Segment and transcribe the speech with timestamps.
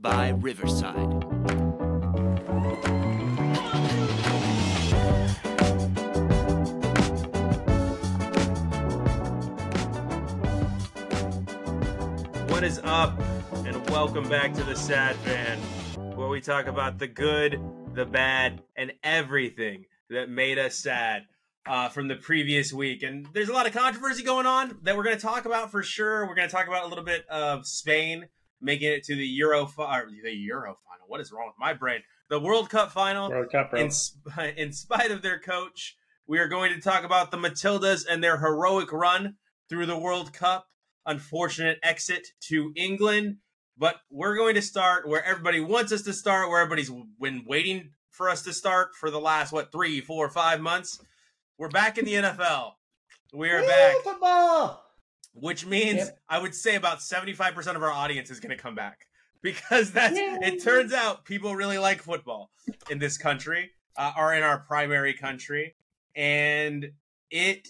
[0.00, 1.24] by Riverside.
[12.48, 13.18] What is up?
[13.66, 15.58] And welcome back to the Sad Fan,
[16.14, 17.60] where we talk about the good,
[17.94, 21.22] the bad, and everything that made us sad
[21.66, 23.02] uh, from the previous week.
[23.02, 25.82] And there's a lot of controversy going on that we're going to talk about for
[25.82, 26.26] sure.
[26.28, 28.28] We're going to talk about a little bit of Spain
[28.60, 31.06] making it to the Euro, fi- or the Euro final.
[31.06, 32.00] What is wrong with my brain?
[32.28, 33.30] The World Cup final.
[33.30, 33.80] World Cup, bro.
[33.80, 38.04] In, sp- in spite of their coach, we are going to talk about the Matildas
[38.08, 39.36] and their heroic run
[39.68, 40.66] through the World Cup.
[41.06, 43.36] Unfortunate exit to England.
[43.78, 47.90] But we're going to start where everybody wants us to start, where everybody's been waiting
[48.10, 51.00] for us to start for the last, what, three, four, five months.
[51.56, 52.72] We're back in the NFL.
[53.32, 54.84] We are Woo, back, football.
[55.40, 56.18] Which means Yep.
[56.28, 59.06] I would say about 75% of our audience is going to come back.
[59.42, 60.38] Because that's Yay.
[60.42, 62.50] it turns out people really like football
[62.90, 65.76] in this country uh, or in our primary country.
[66.16, 66.90] And
[67.30, 67.68] it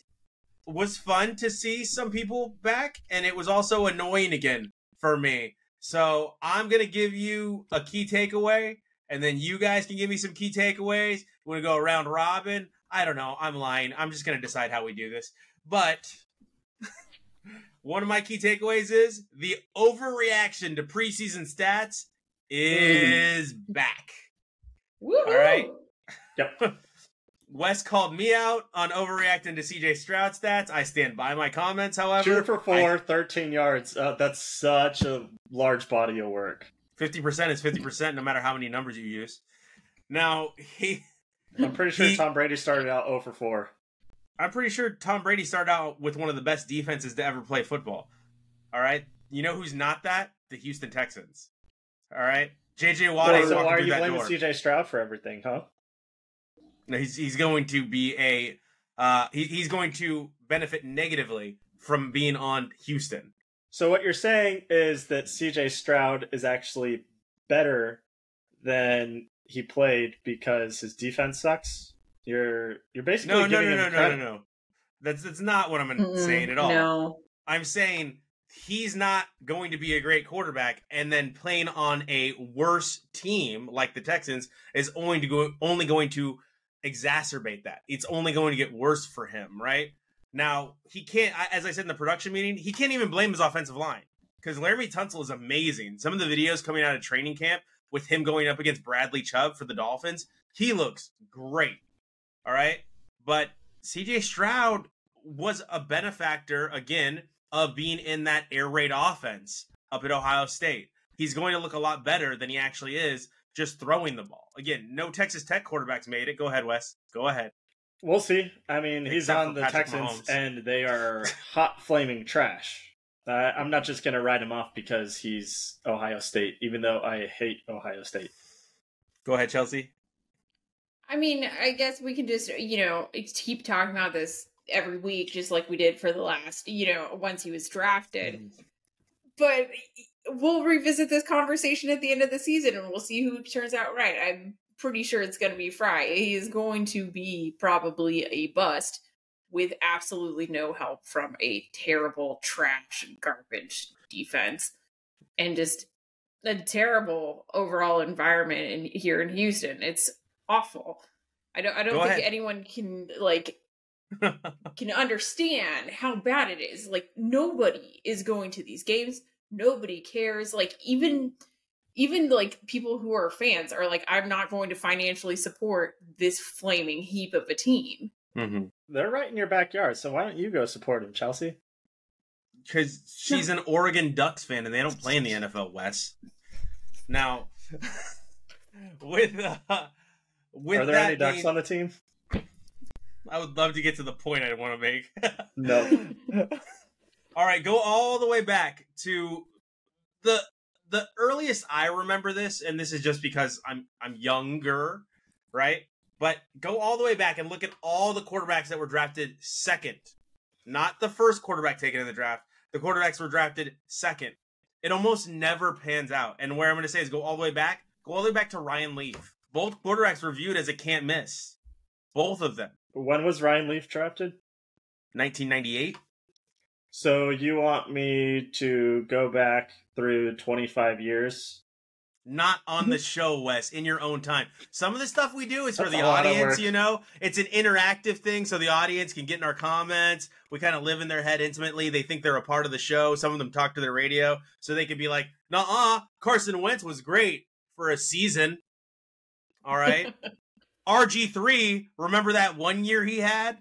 [0.64, 5.56] was fun to see some people back and it was also annoying again for me.
[5.80, 8.78] So i'm gonna give you a key takeaway
[9.10, 11.20] and then you guys can give me some key takeaways.
[11.44, 12.68] We want to go around robin?
[12.90, 13.36] I don't know.
[13.38, 13.92] I'm lying.
[13.96, 15.32] I'm just gonna decide how we do this.
[15.66, 16.10] But
[17.82, 22.06] one of my key takeaways is the overreaction to preseason stats
[22.50, 24.10] is back
[25.00, 25.16] Woo!
[25.26, 25.70] All right.
[26.36, 26.74] Yep.
[27.52, 30.70] Wes called me out on overreacting to CJ Stroud stats.
[30.70, 32.24] I stand by my comments, however.
[32.24, 33.96] Two for four, 13 yards.
[33.96, 36.66] Uh, that's such a large body of work.
[36.96, 39.40] Fifty percent is fifty percent, no matter how many numbers you use.
[40.10, 41.04] Now he,
[41.56, 43.70] I'm pretty sure He- Tom Brady started out 0 for 4.
[44.38, 47.40] I'm pretty sure Tom Brady started out with one of the best defenses to ever
[47.40, 48.08] play football.
[48.72, 50.32] All right, you know who's not that?
[50.50, 51.50] The Houston Texans.
[52.14, 54.20] All right, JJ Watt Well, is so why are you blaming.
[54.20, 55.62] CJ Stroud for everything, huh?
[56.86, 58.58] No, he's he's going to be a
[58.96, 63.32] uh, he, he's going to benefit negatively from being on Houston.
[63.70, 67.04] So what you're saying is that CJ Stroud is actually
[67.48, 68.02] better
[68.62, 71.94] than he played because his defense sucks.
[72.28, 74.16] You're you're basically No, no, no, no, him no, no, credit.
[74.18, 74.40] no.
[75.00, 76.68] That's that's not what I'm Mm-mm, saying at all.
[76.68, 77.16] No.
[77.46, 78.18] I'm saying
[78.66, 83.66] he's not going to be a great quarterback, and then playing on a worse team
[83.72, 86.38] like the Texans is only to go only going to
[86.84, 87.78] exacerbate that.
[87.88, 89.88] It's only going to get worse for him, right?
[90.34, 93.40] Now he can't, as I said in the production meeting, he can't even blame his
[93.40, 94.02] offensive line
[94.42, 95.96] because Laremy Tunsil is amazing.
[95.96, 99.22] Some of the videos coming out of training camp with him going up against Bradley
[99.22, 101.78] Chubb for the Dolphins, he looks great.
[102.48, 102.78] All right,
[103.26, 103.50] but
[103.84, 104.88] CJ Stroud
[105.22, 110.88] was a benefactor again of being in that air raid offense up at Ohio State.
[111.14, 114.48] He's going to look a lot better than he actually is just throwing the ball.
[114.56, 116.38] Again, no Texas Tech quarterbacks made it.
[116.38, 116.96] Go ahead, Wes.
[117.12, 117.52] Go ahead.
[118.02, 118.50] We'll see.
[118.66, 120.30] I mean, he's on the Patrick Texans, Mahomes.
[120.30, 122.94] and they are hot flaming trash.
[123.26, 127.26] Uh, I'm not just gonna write him off because he's Ohio State, even though I
[127.26, 128.30] hate Ohio State.
[129.26, 129.90] Go ahead, Chelsea.
[131.08, 135.32] I mean, I guess we can just, you know, keep talking about this every week,
[135.32, 138.34] just like we did for the last, you know, once he was drafted.
[138.34, 138.62] Mm-hmm.
[139.38, 139.68] But
[140.28, 143.72] we'll revisit this conversation at the end of the season and we'll see who turns
[143.72, 144.16] out right.
[144.22, 146.12] I'm pretty sure it's going to be Frye.
[146.14, 149.00] He is going to be probably a bust
[149.50, 154.72] with absolutely no help from a terrible trash and garbage defense
[155.38, 155.86] and just
[156.44, 159.82] a terrible overall environment in here in Houston.
[159.82, 160.10] It's
[160.48, 161.00] awful.
[161.54, 162.24] I don't I don't Go think ahead.
[162.24, 163.58] anyone can like
[164.76, 166.86] can understand how bad it is.
[166.86, 169.20] Like nobody is going to these games.
[169.50, 170.54] Nobody cares.
[170.54, 171.32] Like even
[171.94, 176.38] even like people who are fans are like I'm not going to financially support this
[176.38, 178.10] flaming heap of a team.
[178.36, 178.64] mm-hmm.
[178.88, 181.58] They're right in your backyard, so why don't you go support him, Chelsea?
[182.62, 186.14] Because she's an Oregon Ducks fan and they don't play in the NFL, Wes.
[187.08, 187.48] Now,
[189.02, 189.86] with uh,
[190.52, 191.92] with Are there that any ducks being- on the team?
[193.30, 195.10] I would love to get to the point I want to make.
[195.56, 196.08] No.
[197.36, 199.44] all right, go all the way back to
[200.22, 200.40] the
[200.90, 205.02] the earliest I remember this, and this is just because I'm I'm younger,
[205.52, 205.82] right?
[206.20, 209.36] But go all the way back and look at all the quarterbacks that were drafted
[209.40, 209.98] second,
[210.64, 212.42] not the first quarterback taken in the draft.
[212.72, 214.32] The quarterbacks were drafted second.
[214.82, 216.36] It almost never pans out.
[216.38, 217.80] And where I'm going to say is go all the way back.
[218.04, 219.34] Go all the way back to Ryan Leaf.
[219.52, 221.56] Both quarterbacks were viewed as a can't miss.
[222.14, 222.70] Both of them.
[222.92, 224.32] When was Ryan Leaf drafted?
[225.12, 225.96] 1998.
[226.90, 231.62] So you want me to go back through 25 years?
[232.28, 234.46] not on the show, Wes, in your own time.
[234.70, 237.00] Some of the stuff we do is for That's the lot of audience, you know?
[237.20, 240.28] It's an interactive thing so the audience can get in our comments.
[240.50, 241.88] We kind of live in their head intimately.
[241.88, 243.14] They think they're a part of the show.
[243.14, 246.84] Some of them talk to their radio so they can be like, nah, Carson Wentz
[246.84, 248.58] was great for a season.
[249.68, 250.14] All right.
[250.88, 253.58] RG3, remember that one year he had?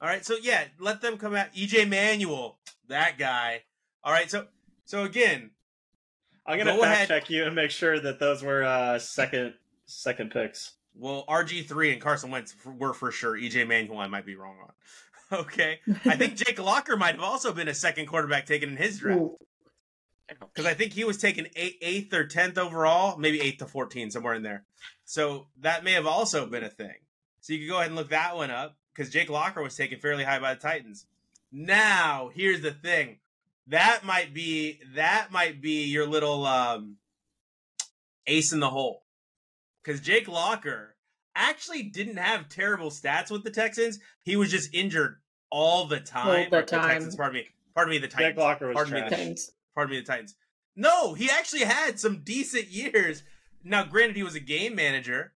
[0.00, 0.24] All right.
[0.24, 1.54] So, yeah, let them come out.
[1.54, 2.58] EJ Manuel,
[2.88, 3.62] that guy.
[4.04, 4.30] All right.
[4.30, 4.46] So,
[4.84, 5.50] so again,
[6.46, 7.08] I'm gonna Go fact ahead.
[7.08, 9.54] check you and make sure that those were uh, second
[9.86, 10.72] second picks.
[10.94, 13.32] Well, RG3 and Carson Wentz were for sure.
[13.38, 14.72] EJ Manuel, I might be wrong on.
[15.32, 15.80] Okay.
[16.04, 19.18] I think Jake Locker might have also been a second quarterback taken in his draft.
[19.18, 19.38] Ooh.
[20.28, 24.10] Because I think he was taken eight, eighth or 10th overall, maybe 8th to 14,
[24.10, 24.64] somewhere in there.
[25.04, 26.94] So that may have also been a thing.
[27.40, 29.98] So you can go ahead and look that one up because Jake Locker was taken
[29.98, 31.06] fairly high by the Titans.
[31.50, 33.18] Now, here's the thing.
[33.66, 36.96] That might be that might be your little um,
[38.26, 39.04] ace in the hole.
[39.82, 40.96] Because Jake Locker
[41.34, 43.98] actually didn't have terrible stats with the Texans.
[44.22, 45.16] He was just injured
[45.50, 46.44] all the time.
[46.44, 46.88] All the Or time.
[46.88, 47.48] Texans, pardon me.
[47.74, 48.30] Pardon me, the Titans.
[48.30, 49.10] Jake Locker was Pardon me, trash.
[49.10, 49.50] Titans.
[49.74, 50.34] Pardon me, the Titans.
[50.76, 53.22] No, he actually had some decent years.
[53.64, 55.32] Now, granted, he was a game manager,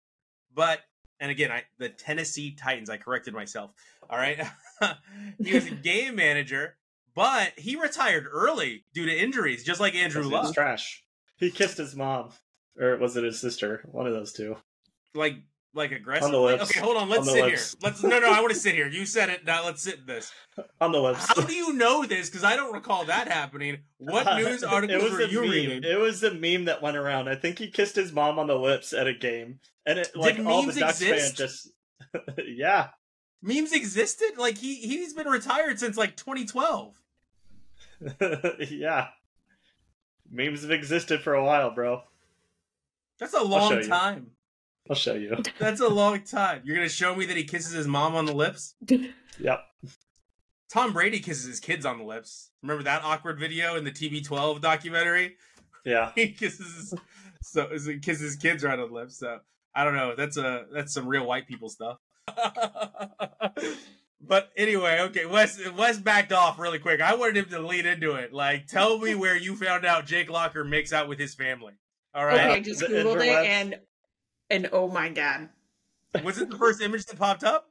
[0.53, 0.79] but
[1.19, 2.89] and again, I the Tennessee Titans.
[2.89, 3.71] I corrected myself.
[4.09, 4.39] All right,
[5.43, 6.75] he was a game manager,
[7.15, 10.53] but he retired early due to injuries, just like Andrew was Luck.
[10.53, 11.03] trash.
[11.37, 12.31] He kissed his mom,
[12.79, 13.81] or was it his sister?
[13.91, 14.57] One of those two.
[15.13, 15.35] Like
[15.75, 16.53] like aggressively.
[16.53, 17.09] Okay, hold on.
[17.09, 17.71] Let's On sit lips.
[17.71, 17.79] here.
[17.83, 18.31] Let's no no.
[18.31, 18.87] I want to sit here.
[18.87, 19.45] You said it.
[19.45, 20.31] Now let's sit in this.
[20.81, 21.27] On the lips.
[21.27, 22.29] How do you know this?
[22.29, 23.79] Because I don't recall that happening.
[23.97, 25.49] What news was were you meme.
[25.49, 25.83] reading?
[25.83, 27.27] It was a meme that went around.
[27.27, 30.39] I think he kissed his mom on the lips at a game, and it like
[30.39, 31.69] all the Ducks fans just
[32.47, 32.89] yeah.
[33.41, 36.93] memes existed like he he's been retired since like 2012
[38.69, 39.07] yeah.
[40.31, 42.01] Memes have existed for a while, bro.
[43.19, 44.31] that's a long time
[44.89, 45.35] I'll show you.
[45.59, 46.61] that's a long time.
[46.63, 48.75] You're gonna show me that he kisses his mom on the lips?
[49.39, 49.59] Yep.
[50.71, 52.51] tom brady kisses his kids on the lips.
[52.61, 55.35] Remember that awkward video in the tb12 documentary?
[55.83, 56.11] Yeah.
[56.15, 56.93] he kisses his,
[57.41, 59.39] so he kisses his kids right on the lips so
[59.73, 60.15] i don't know.
[60.15, 61.97] That's a that's some real white people stuff.
[64.27, 66.99] But anyway okay wes wes backed off really quick.
[66.99, 68.33] I wanted him to lead into it.
[68.33, 71.73] Like tell me where you found out jake locker makes out with his family.
[72.15, 72.39] All right?
[72.39, 73.75] Okay, I just googled it and
[74.49, 75.49] and oh my god.
[76.23, 77.69] Was it the first image that popped up?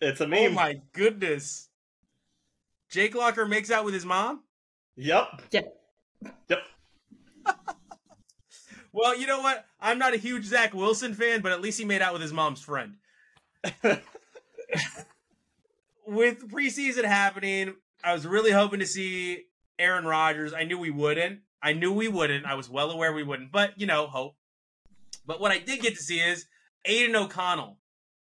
[0.00, 0.52] It's a oh meme.
[0.52, 1.68] Oh my goodness.
[2.88, 4.42] Jake Locker makes out with his mom?
[4.96, 5.42] Yep.
[5.50, 5.76] Yep.
[6.48, 6.58] Yep.
[8.94, 9.66] Well, you know what?
[9.80, 12.32] I'm not a huge Zach Wilson fan, but at least he made out with his
[12.32, 12.94] mom's friend.
[16.06, 17.74] With preseason happening,
[18.04, 19.46] I was really hoping to see
[19.80, 20.52] Aaron Rodgers.
[20.52, 21.40] I knew we wouldn't.
[21.60, 22.46] I knew we wouldn't.
[22.46, 24.36] I was well aware we wouldn't, but you know, hope.
[25.26, 26.46] But what I did get to see is
[26.84, 27.78] Aidan O'Connell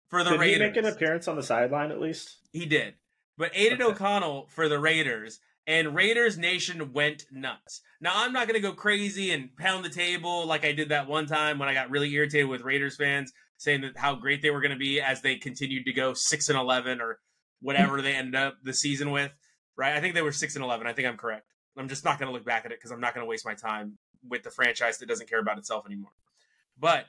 [0.07, 0.57] for the Raiders.
[0.57, 2.37] Did he make an appearance on the sideline at least?
[2.51, 2.95] He did.
[3.37, 3.81] But Aidan.
[3.81, 7.81] O'Connell for the Raiders, and Raiders Nation went nuts.
[8.01, 11.07] Now, I'm not going to go crazy and pound the table like I did that
[11.07, 14.49] one time when I got really irritated with Raiders fans saying that how great they
[14.49, 17.19] were going to be as they continued to go 6 and 11 or
[17.61, 19.31] whatever they ended up the season with,
[19.77, 19.93] right?
[19.93, 20.87] I think they were 6 and 11.
[20.87, 21.45] I think I'm correct.
[21.77, 23.45] I'm just not going to look back at it because I'm not going to waste
[23.45, 26.11] my time with the franchise that doesn't care about itself anymore.
[26.79, 27.05] But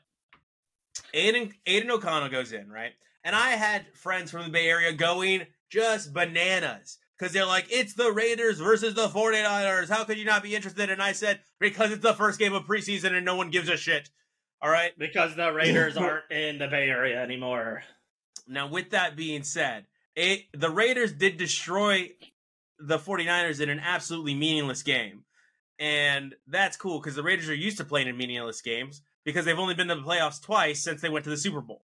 [1.15, 2.93] Aidan, Aidan O'Connell goes in, right?
[3.25, 7.95] And I had friends from the Bay Area going just bananas because they're like, it's
[7.95, 9.89] the Raiders versus the 49ers.
[9.89, 10.91] How could you not be interested?
[10.91, 13.77] And I said, because it's the first game of preseason and no one gives a
[13.77, 14.09] shit.
[14.63, 14.93] All right.
[14.99, 17.83] Because the Raiders aren't in the Bay Area anymore.
[18.49, 19.87] Now, with that being said,
[20.17, 22.11] it, the Raiders did destroy
[22.79, 25.25] the 49ers in an absolutely meaningless game.
[25.79, 29.59] And that's cool because the Raiders are used to playing in meaningless games because they've
[29.59, 31.85] only been to the playoffs twice since they went to the Super Bowl.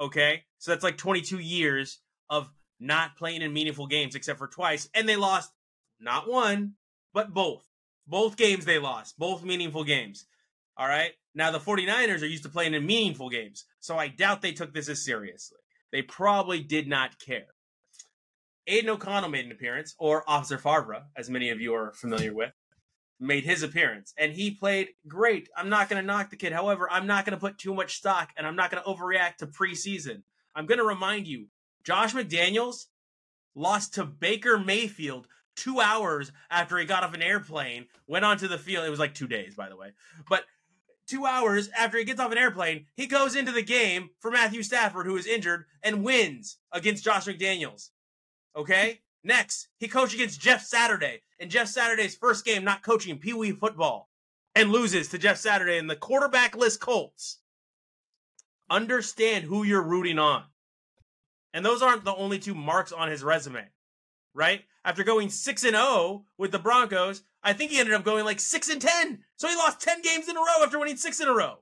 [0.00, 0.44] Okay?
[0.58, 4.88] So that's like 22 years of not playing in meaningful games except for twice.
[4.94, 5.52] And they lost
[5.98, 6.74] not one,
[7.12, 7.64] but both.
[8.06, 10.26] Both games they lost, both meaningful games.
[10.76, 11.12] All right?
[11.34, 13.64] Now, the 49ers are used to playing in meaningful games.
[13.80, 15.58] So I doubt they took this as seriously.
[15.92, 17.46] They probably did not care.
[18.66, 22.52] Aidan O'Connell made an appearance, or Officer Farva, as many of you are familiar with,
[23.18, 25.48] made his appearance, and he played great.
[25.56, 26.52] I'm not going to knock the kid.
[26.52, 29.36] However, I'm not going to put too much stock, and I'm not going to overreact
[29.38, 30.22] to preseason.
[30.54, 31.46] I'm going to remind you
[31.84, 32.86] Josh McDaniels
[33.54, 38.58] lost to Baker Mayfield two hours after he got off an airplane, went onto the
[38.58, 38.86] field.
[38.86, 39.92] It was like two days, by the way.
[40.28, 40.44] But
[41.06, 44.62] two hours after he gets off an airplane, he goes into the game for Matthew
[44.62, 47.90] Stafford, who is injured, and wins against Josh McDaniels.
[48.54, 49.00] Okay?
[49.24, 51.22] Next, he coached against Jeff Saturday.
[51.38, 54.08] In Jeff Saturday's first game, not coaching Pee Wee football.
[54.54, 57.40] and loses to Jeff Saturday and the quarterbackless Colts,
[58.70, 60.44] understand who you're rooting on.
[61.52, 63.68] And those aren't the only two marks on his resume,
[64.34, 64.62] right?
[64.82, 68.40] After going 6 and 0 with the Broncos, I think he ended up going like
[68.40, 69.24] 6 and 10.
[69.36, 71.58] So he lost 10 games in a row after winning 6 in a row.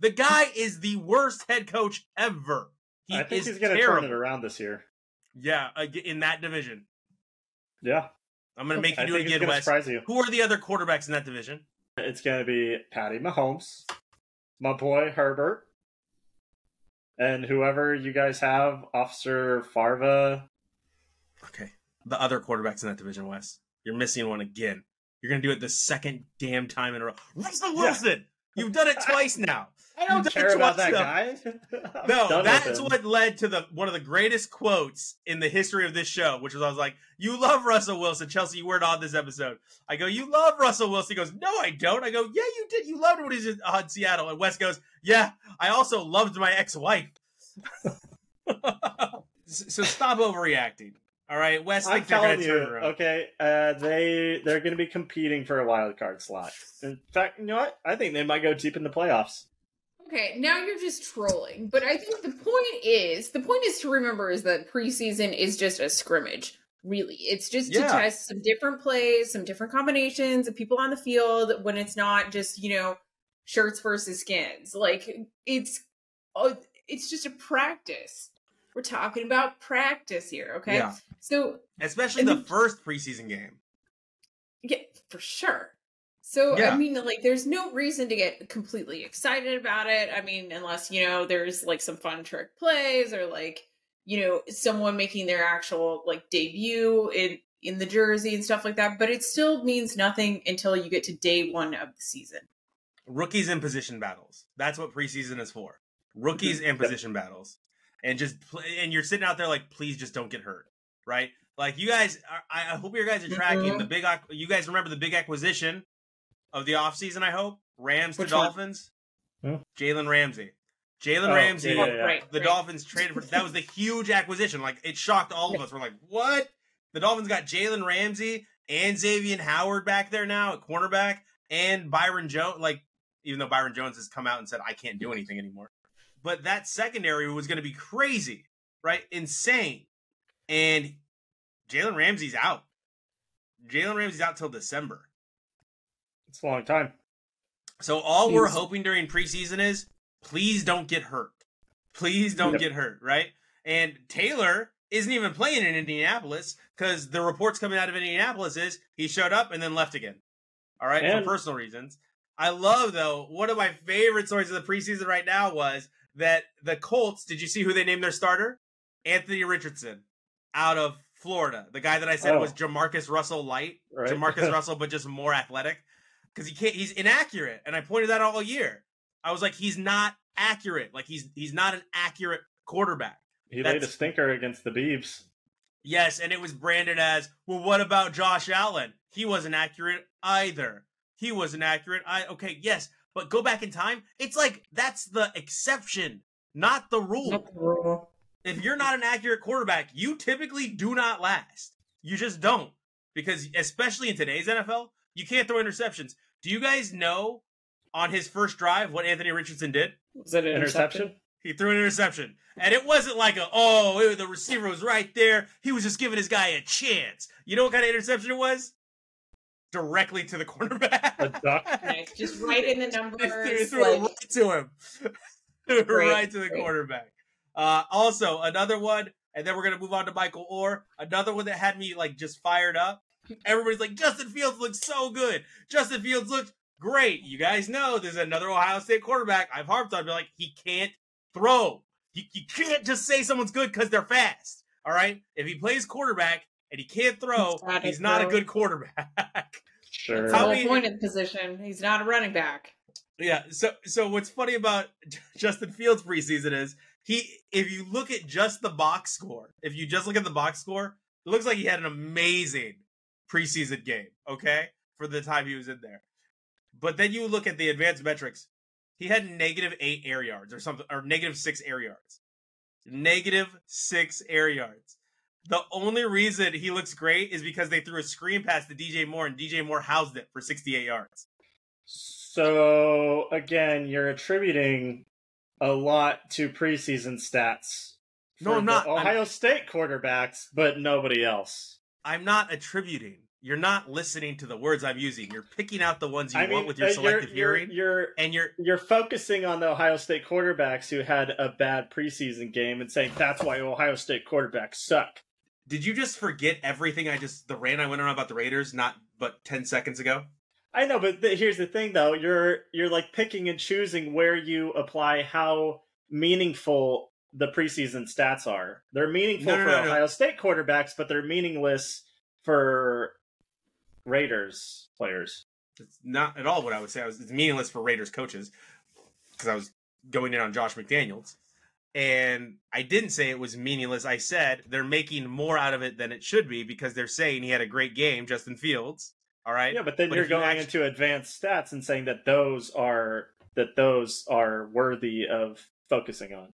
[0.00, 2.72] The guy is the worst head coach ever.
[3.06, 4.84] He I think he's going to turn it around this year.
[5.34, 5.68] Yeah,
[6.04, 6.86] in that division.
[7.82, 8.08] Yeah,
[8.56, 9.66] I'm going to make you do it again, Wes.
[10.06, 11.60] Who are the other quarterbacks in that division?
[11.96, 13.84] It's going to be Patty Mahomes,
[14.60, 15.66] my boy Herbert,
[17.18, 20.48] and whoever you guys have, Officer Farva.
[21.44, 21.72] Okay.
[22.06, 23.58] The other quarterbacks in that division, Wes.
[23.84, 24.84] You're missing one again.
[25.22, 27.14] You're going to do it the second damn time in a row.
[27.34, 27.74] Russell.
[27.74, 28.26] Wilson!
[28.54, 29.68] You've done it twice now.
[29.96, 31.36] I don't care about that guy.
[32.08, 35.94] No, that's what led to the one of the greatest quotes in the history of
[35.94, 38.58] this show, which was I was like, "You love Russell Wilson, Chelsea.
[38.58, 39.58] You weren't on this episode."
[39.88, 42.66] I go, "You love Russell Wilson." He goes, "No, I don't." I go, "Yeah, you
[42.68, 42.86] did.
[42.86, 45.30] You loved when he was on Seattle." And Wes goes, "Yeah,
[45.60, 47.10] I also loved my ex-wife."
[49.46, 50.94] so stop overreacting.
[51.30, 51.86] All right, Wes.
[51.86, 55.58] I'm thinks they're going telling you, okay, uh, they they're going to be competing for
[55.58, 56.52] a wild card slot.
[56.82, 57.78] In fact, you know what?
[57.84, 59.46] I think they might go deep in the playoffs.
[60.06, 61.68] Okay, now you're just trolling.
[61.68, 65.56] But I think the point is the point is to remember is that preseason is
[65.56, 66.58] just a scrimmage.
[66.84, 67.90] Really, it's just to Yeah.
[67.90, 71.64] test some different plays, some different combinations of people on the field.
[71.64, 72.98] When it's not just you know
[73.46, 75.08] shirts versus skins, like
[75.46, 75.82] it's
[76.36, 78.28] oh, it's just a practice.
[78.74, 80.76] We're talking about practice here, okay?
[80.76, 80.94] Yeah.
[81.20, 83.58] So Especially the the- first preseason game.
[84.62, 84.78] Yeah,
[85.10, 85.70] for sure.
[86.22, 86.70] So Yeah.
[86.70, 90.08] I mean, like, there's no reason to get completely excited about it.
[90.14, 93.68] I mean, unless you know there's like some fun trick plays or like
[94.06, 98.76] you know someone making their actual like debut in in the jersey and stuff like
[98.76, 98.98] that.
[98.98, 102.40] But it still means nothing until you get to day one of the season.
[103.06, 104.46] rookies in position battles.
[104.56, 105.78] That's what preseason is for.
[106.14, 106.70] Rookies mm-hmm.
[106.70, 107.58] in position battles,
[108.04, 108.36] and just
[108.78, 110.66] and you're sitting out there like, please just don't get hurt,
[111.06, 111.30] right?
[111.58, 113.78] Like you guys, are, I I hope you guys are tracking Mhm.
[113.78, 114.04] the big.
[114.30, 115.84] You guys remember the big acquisition
[116.52, 118.44] of the offseason, I hope Rams Which to one?
[118.46, 118.92] Dolphins.
[119.42, 119.56] Hmm?
[119.76, 120.52] Jalen Ramsey.
[121.02, 121.70] Jalen Oh, Ramsey.
[121.70, 122.20] yeah, yeah, yeah.
[122.30, 122.44] The right.
[122.44, 124.60] Dolphins traded for that was the huge acquisition.
[124.62, 125.72] Like it shocked all of us.
[125.72, 126.48] We're like, what?
[126.92, 131.18] The Dolphins got Jalen Ramsey and Xavier Howard back there now at cornerback,
[131.50, 132.60] and Byron Jones.
[132.60, 132.82] Like,
[133.24, 135.70] even though Byron Jones has come out and said I can't do anything anymore,
[136.24, 138.46] but that secondary was going to be crazy,
[138.82, 139.02] right?
[139.12, 139.86] Insane.
[140.48, 140.94] And
[141.70, 142.64] Jalen Ramsey's out.
[143.68, 145.08] Jalen Ramsey's out till December.
[146.28, 146.92] It's a long time.
[147.80, 149.86] So all we're hoping during preseason is
[150.22, 151.30] please don't get hurt.
[151.92, 152.60] Please don't Yep.
[152.60, 153.28] get hurt, right?
[153.64, 158.78] And Taylor isn't even playing in Indianapolis because the reports coming out of Indianapolis is
[158.96, 160.16] he showed up and then left again.
[160.80, 161.98] All right, And- for personal reasons.
[162.36, 163.26] I love though.
[163.26, 167.24] One of my favorite stories of the preseason right now was that the Colts.
[167.24, 168.60] Did you see who they named their starter?
[169.04, 170.02] Anthony Richardson,
[170.54, 171.66] out of Florida.
[171.72, 172.40] The guy that I said Oh.
[172.40, 173.80] was Jamarcus Russell light.
[173.92, 174.10] Right.
[174.10, 175.78] Jamarcus Russell, but just more athletic.
[176.34, 177.60] Because he can't he's inaccurate.
[177.66, 178.84] And I pointed that out all year.
[179.22, 180.92] I was like, he's not accurate.
[180.94, 183.18] Like he's he's not an accurate quarterback.
[183.50, 185.22] He laid a stinker against the Beebs.
[185.84, 188.94] Yes, and it was branded as, well, what about Josh Allen?
[189.12, 190.86] He wasn't accurate either.
[191.14, 192.02] He wasn't accurate.
[192.06, 194.02] I okay, yes, but go back in time.
[194.18, 196.22] It's like that's the exception,
[196.54, 198.10] not the rule.
[198.44, 201.76] If you're not an accurate quarterback, you typically do not last.
[202.02, 202.70] You just don't.
[203.14, 206.14] Because especially in today's NFL, you can't throw interceptions.
[206.42, 207.42] Do you guys know
[207.94, 209.92] on his first drive what Anthony Richardson did?
[210.14, 211.12] Was it an Interception?
[211.40, 212.36] He threw an interception.
[212.56, 215.48] And it wasn't like a, oh, the receiver was right there.
[215.62, 217.28] He was just giving his guy a chance.
[217.44, 218.72] You know what kind of interception it was?
[219.74, 221.14] Directly to the cornerback.
[221.18, 221.66] A duck?
[221.84, 222.12] Nice.
[222.16, 223.70] Just right in the He threw- numbers.
[223.70, 224.70] threw it like- right to him.
[225.68, 226.60] right Great, to the great.
[226.62, 227.08] quarterback.
[227.56, 230.82] Uh, also, another one, and then we're going to move on to Michael Oher.
[230.98, 233.02] Another one that had me like just fired up.
[233.44, 235.44] Everybody's like, Justin Fields looks so good.
[235.70, 237.22] Justin Fields looks great.
[237.22, 240.92] You guys know there's another Ohio State quarterback I've harped on, be like, he can't
[241.32, 241.82] throw.
[242.12, 244.62] You, you can't just say someone's good because they're fast.
[244.86, 245.20] All right?
[245.34, 246.42] If he plays quarterback
[246.74, 249.54] and he can't throw, He's he's not a good quarterback.
[249.88, 250.22] Sure.
[250.22, 251.62] That's the How whole many- point of position.
[251.64, 252.72] He's not a running back.
[253.16, 253.44] Yeah.
[253.50, 254.86] So so what's funny about
[255.36, 259.86] Justin Fields preseason is he if you look at just the box score, if you
[259.86, 262.74] just look at the box score, it looks like he had an amazing
[263.32, 264.70] preseason game, okay?
[264.98, 266.02] For the time he was in there.
[266.78, 268.48] But then you look at the advanced metrics,
[268.98, 272.20] he had negative 8 air yards or something or negative 6 air yards.
[272.84, 274.96] Negative 6 air yards.
[275.48, 279.06] The only reason he looks great is because they threw a screen pass to DJ
[279.06, 281.26] Moore and DJ Moore housed it for 68 yards.
[281.84, 285.04] So again, you're attributing
[285.60, 287.92] a lot to preseason stats.
[288.40, 288.86] No, I'm not.
[288.86, 291.78] I'm- Ohio State quarterbacks, but nobody else.
[292.04, 293.18] I'm not attributing.
[293.40, 295.30] You're not listening to the words I'm using.
[295.30, 297.70] You're picking out the ones you I want mean, with your uh, selective you're, hearing,
[297.70, 301.90] You're, you're and you're you're focusing on the Ohio State quarterbacks who had a bad
[301.90, 305.20] preseason game and saying that's why Ohio State quarterbacks suck.
[305.66, 308.74] Did you just forget everything I just the rant I went on about the Raiders
[308.74, 310.24] not but ten seconds ago?
[310.74, 312.14] I know, but th- here's the thing, though.
[312.14, 318.82] You're you're like picking and choosing where you apply how meaningful the preseason stats are.
[318.92, 319.90] They're meaningful No, no, for no.
[319.90, 322.02] Ohio State quarterbacks, but they're meaningless
[322.42, 323.12] for
[324.04, 325.46] Raiders players.
[325.80, 327.02] It's not at all what I would say.
[327.02, 328.52] I was, it's meaningless for Raiders coaches
[329.32, 329.72] because I was
[330.10, 331.34] going in on Josh McDaniels,
[331.94, 334.04] and I didn't say it was meaningless.
[334.04, 337.42] I said they're making more out of it than it should be because they're saying
[337.42, 339.14] he had a great game, Justin Fields.
[339.46, 342.06] All right, Yeah, but then But you're if you going into advanced stats and saying
[342.06, 346.52] that those are that those are worthy of focusing on.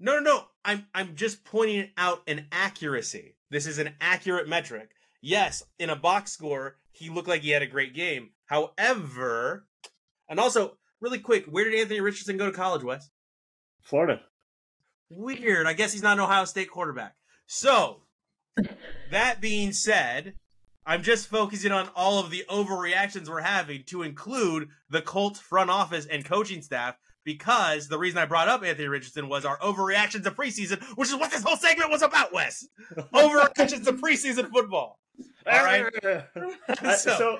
[0.00, 0.44] No, no, no.
[0.64, 3.36] I'm I'm just pointing out an accuracy.
[3.50, 4.90] This is an accurate metric.
[5.22, 8.30] Yes, in a box score, he looked like he had a great game.
[8.46, 9.66] However,
[10.28, 13.10] and also really quick, where did Anthony Richardson go to college, Wes?
[13.80, 14.20] Florida.
[15.10, 15.66] Weird.
[15.66, 17.14] I guess he's not an Ohio State quarterback.
[17.46, 18.02] So,
[19.10, 20.34] that being said,
[20.86, 25.70] I'm just focusing on all of the overreactions we're having to include the Colts front
[25.70, 30.26] office and coaching staff because the reason I brought up Anthony Richardson was our overreactions
[30.26, 32.66] of preseason, which is what this whole segment was about, Wes.
[33.14, 34.98] Overreactions to preseason football.
[35.50, 35.84] All right.
[36.98, 37.38] So- so,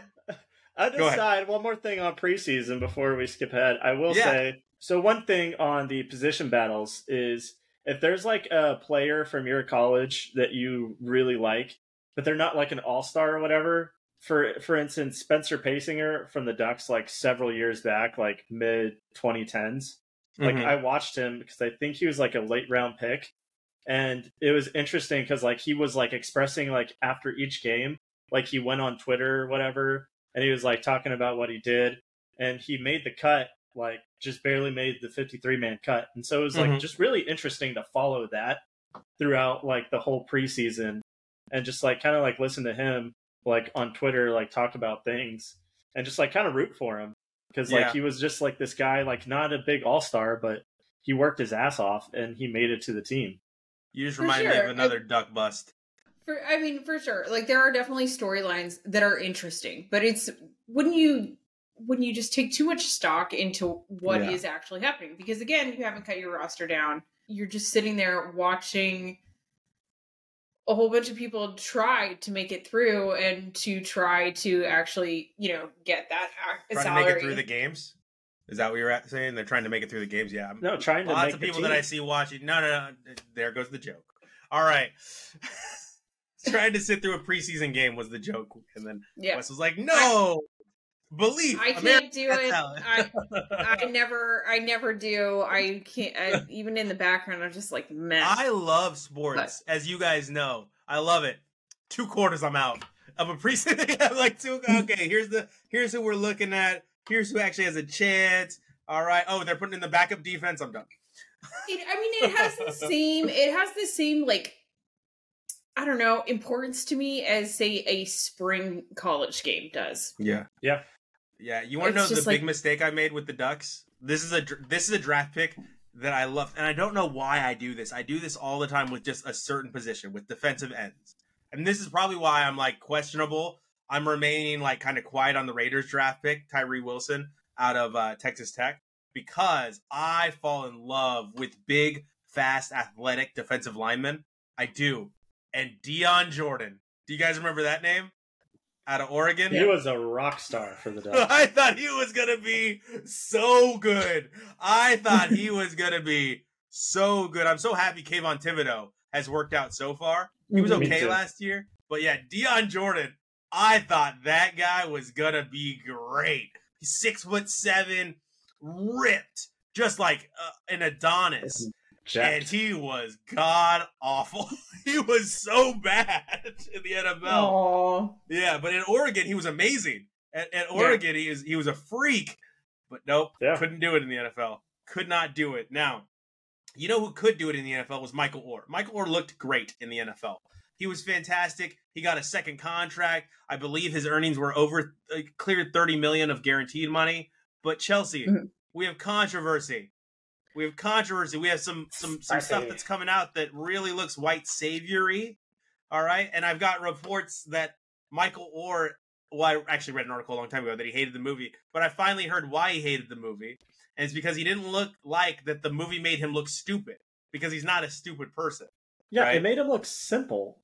[0.76, 3.76] I Go decide one more thing on preseason before we skip ahead.
[3.82, 4.24] I will Yeah.
[4.24, 5.00] say so.
[5.00, 7.54] One thing on the position battles is
[7.86, 11.78] if there's like a player from your college that you really like,
[12.16, 13.92] but they're not like an all star or whatever.
[14.20, 19.96] For for instance, Spencer Paysinger from the Ducks, like several years back, like mid 2010s.
[20.42, 20.64] Like Mhm.
[20.64, 23.32] I watched him because I think he was like a late round pick,
[23.86, 27.98] and it was interesting because like he was like expressing like after each game,
[28.32, 31.58] like he went on Twitter or whatever, and he was like talking about what he
[31.58, 31.98] did,
[32.38, 36.40] and he made the cut, like just barely made the 53 man cut, and so
[36.40, 36.80] it was like Mhm.
[36.80, 38.58] just really interesting to follow that
[39.18, 41.00] throughout like the whole preseason,
[41.50, 43.12] and just like kind of like listen to him
[43.44, 45.56] like on Twitter like talk about things,
[45.94, 47.12] and just like kind of root for him
[47.48, 47.92] because like Yeah.
[47.92, 50.62] he was just like this guy like not a big all star, but
[51.02, 53.38] he worked his ass off and he made it to the team.
[53.92, 55.72] You just For reminded me of another duck bust.
[56.24, 57.26] For I mean, for sure.
[57.28, 60.30] Like there are definitely storylines that are interesting, but it's
[60.66, 61.36] wouldn't you
[61.76, 64.50] wouldn't you just take too much stock into what is Yeah.
[64.50, 65.14] actually happening?
[65.16, 67.02] Because again, you haven't cut your roster down.
[67.26, 69.18] You're just sitting there watching
[70.68, 75.32] a whole bunch of people try to make it through and to try to actually,
[75.36, 77.02] you know, get that ac- Trying salary.
[77.04, 77.94] to make it through the games.
[78.48, 79.34] Is that what you're saying?
[79.34, 80.32] They're trying to make it through the games.
[80.32, 81.70] Yeah, I'm- No, trying to lots make of the people team.
[81.70, 82.44] that I see watching.
[82.46, 83.14] No, no, no.
[83.34, 84.04] There goes the joke.
[84.50, 84.90] All right.
[86.46, 89.36] Trying to sit through a preseason game was the joke, and then yeah.
[89.36, 90.42] Wes was like, "No,
[91.16, 91.60] belief.
[91.60, 92.52] I can't do it.
[92.52, 93.10] I,
[93.82, 95.42] I never, I never do.
[95.42, 96.14] I can't.
[96.16, 98.22] I, even in the background, I'm just like, meh.
[98.24, 100.66] I love sports, as you guys know.
[100.86, 101.36] I love it.
[101.88, 102.84] Two quarters, I'm out
[103.18, 103.96] of a preseason.
[104.10, 104.60] I'm like two.
[104.68, 106.84] Okay, here's the here's who we're looking at.
[107.08, 108.60] Here's who actually has a chance.
[108.88, 109.24] All right.
[109.28, 110.60] Oh, they're putting in the backup defense.
[110.60, 110.84] I'm done.
[111.68, 113.28] It, I mean, it has the same.
[113.28, 114.54] It has the same like.
[115.76, 120.14] I don't know importance to me as say a spring college game does.
[120.20, 120.44] Yeah.
[120.62, 120.82] Yeah.
[121.44, 121.62] Yeah.
[121.62, 123.84] You want to know the just big mistake I made with the Ducks?
[124.00, 125.56] This is a this is a draft pick
[125.96, 127.92] that I love, and I don't know why I do this.
[127.92, 131.16] I do this all the time with just a certain position with defensive ends,
[131.52, 133.60] and this is probably why I'm like questionable.
[133.90, 137.28] I'm remaining like kind of quiet on the Raiders draft pick, Tyree Wilson
[137.58, 138.80] out of uh, Texas Tech,
[139.12, 144.24] because I fall in love with big, fast, athletic defensive linemen.
[144.56, 145.10] I do,
[145.52, 146.80] and Dion Jordan.
[147.06, 148.10] Do you guys remember that name?
[148.86, 149.52] Out of Oregon.
[149.52, 151.32] He was a rock star for the Ducks.
[151.32, 154.28] I thought he was gonna be so good.
[154.60, 157.46] I thought he was gonna be so good.
[157.46, 160.30] I'm so happy Kayvon Thibodeaux has worked out so far.
[160.52, 163.14] He was okay last year, but yeah, Dion Jordan.
[163.50, 166.50] I thought that guy was gonna be great.
[166.78, 168.16] He's six foot seven,
[168.60, 171.70] ripped, just like uh, an Adonis
[172.16, 174.48] and he was god awful.
[174.84, 176.22] he was so bad
[176.74, 177.20] in the NFL.
[177.24, 180.06] Oh, Yeah, but in Oregon, he was amazing.
[180.32, 182.36] At, at Oregon, he was he was a freak,
[182.90, 183.56] but nope, Yeah.
[183.56, 184.58] couldn't do it in the NFL.
[184.86, 185.68] Could not do it.
[185.70, 186.04] Now,
[186.76, 188.62] you know who could do it in the NFL was Michael Oher.
[188.68, 190.36] Michael Oher looked great in the NFL,
[190.76, 191.78] He was fantastic.
[191.94, 193.28] He got a second contract.
[193.48, 197.30] I believe his earnings were over uh, cleared 30 million of guaranteed money.
[197.62, 198.50] But Chelsea, Mhm.
[198.74, 199.92] we have controversy.
[200.54, 201.36] We have controversy.
[201.36, 205.38] We have some some some stuff that's coming out that really looks white saviory.
[205.90, 207.76] All right, and I've got reports that
[208.10, 208.90] Michael Oher.
[209.32, 211.52] Well, I actually read an article a long time ago that he hated the movie,
[211.72, 213.58] but I finally heard why he hated the movie,
[213.96, 215.62] and it's because he didn't look like that.
[215.62, 216.96] The movie made him look stupid
[217.32, 218.68] because he's not a stupid person.
[219.10, 219.36] Yeah, Right.
[219.36, 220.60] it made him look simple.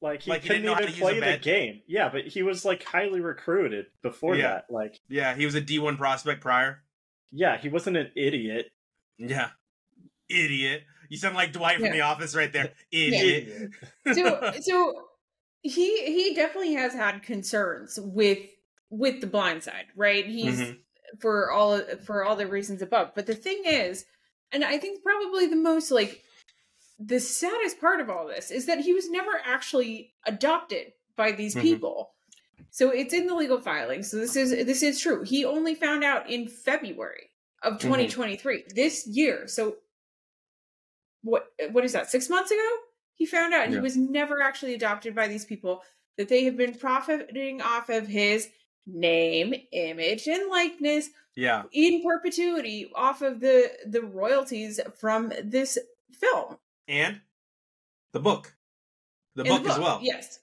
[0.00, 1.82] Like he Like couldn't didn't know how even play the game.
[1.88, 4.48] Yeah, but he was like highly recruited before Yeah.
[4.48, 4.64] that.
[4.70, 6.82] Like, Yeah, he was a D one prospect prior.
[7.32, 8.70] yeah, he wasn't an idiot.
[9.18, 9.50] Yeah,
[10.28, 10.82] idiot.
[11.08, 12.72] You sound like Dwight from The Office right there.
[12.92, 13.70] Idiot.
[14.12, 15.08] so so
[15.62, 18.38] he he definitely has had concerns with
[18.90, 20.78] with the blind side right he's Mhm.
[21.20, 24.04] for all for all the reasons above but the thing is
[24.52, 26.22] and i think probably the most like
[26.98, 31.54] the saddest part of all this is that he was never actually adopted by these
[31.54, 31.62] Mhm.
[31.62, 32.14] people
[32.70, 36.02] so it's in the legal filing so this is this is true he only found
[36.04, 37.30] out in february
[37.62, 37.88] of mm-hmm.
[37.88, 39.46] 2023 this year.
[39.48, 39.76] So
[41.22, 42.68] what what is that six months ago?
[43.14, 43.76] He found out Yeah.
[43.76, 45.82] he was never actually adopted by these people
[46.16, 48.48] that they have been profiting off of his
[48.86, 55.78] name image and likeness Yeah, in perpetuity off of the the royalties from this
[56.12, 56.56] film.
[56.86, 57.20] And
[58.12, 58.56] the book,
[59.34, 60.00] the In book, as well.
[60.02, 60.40] yes.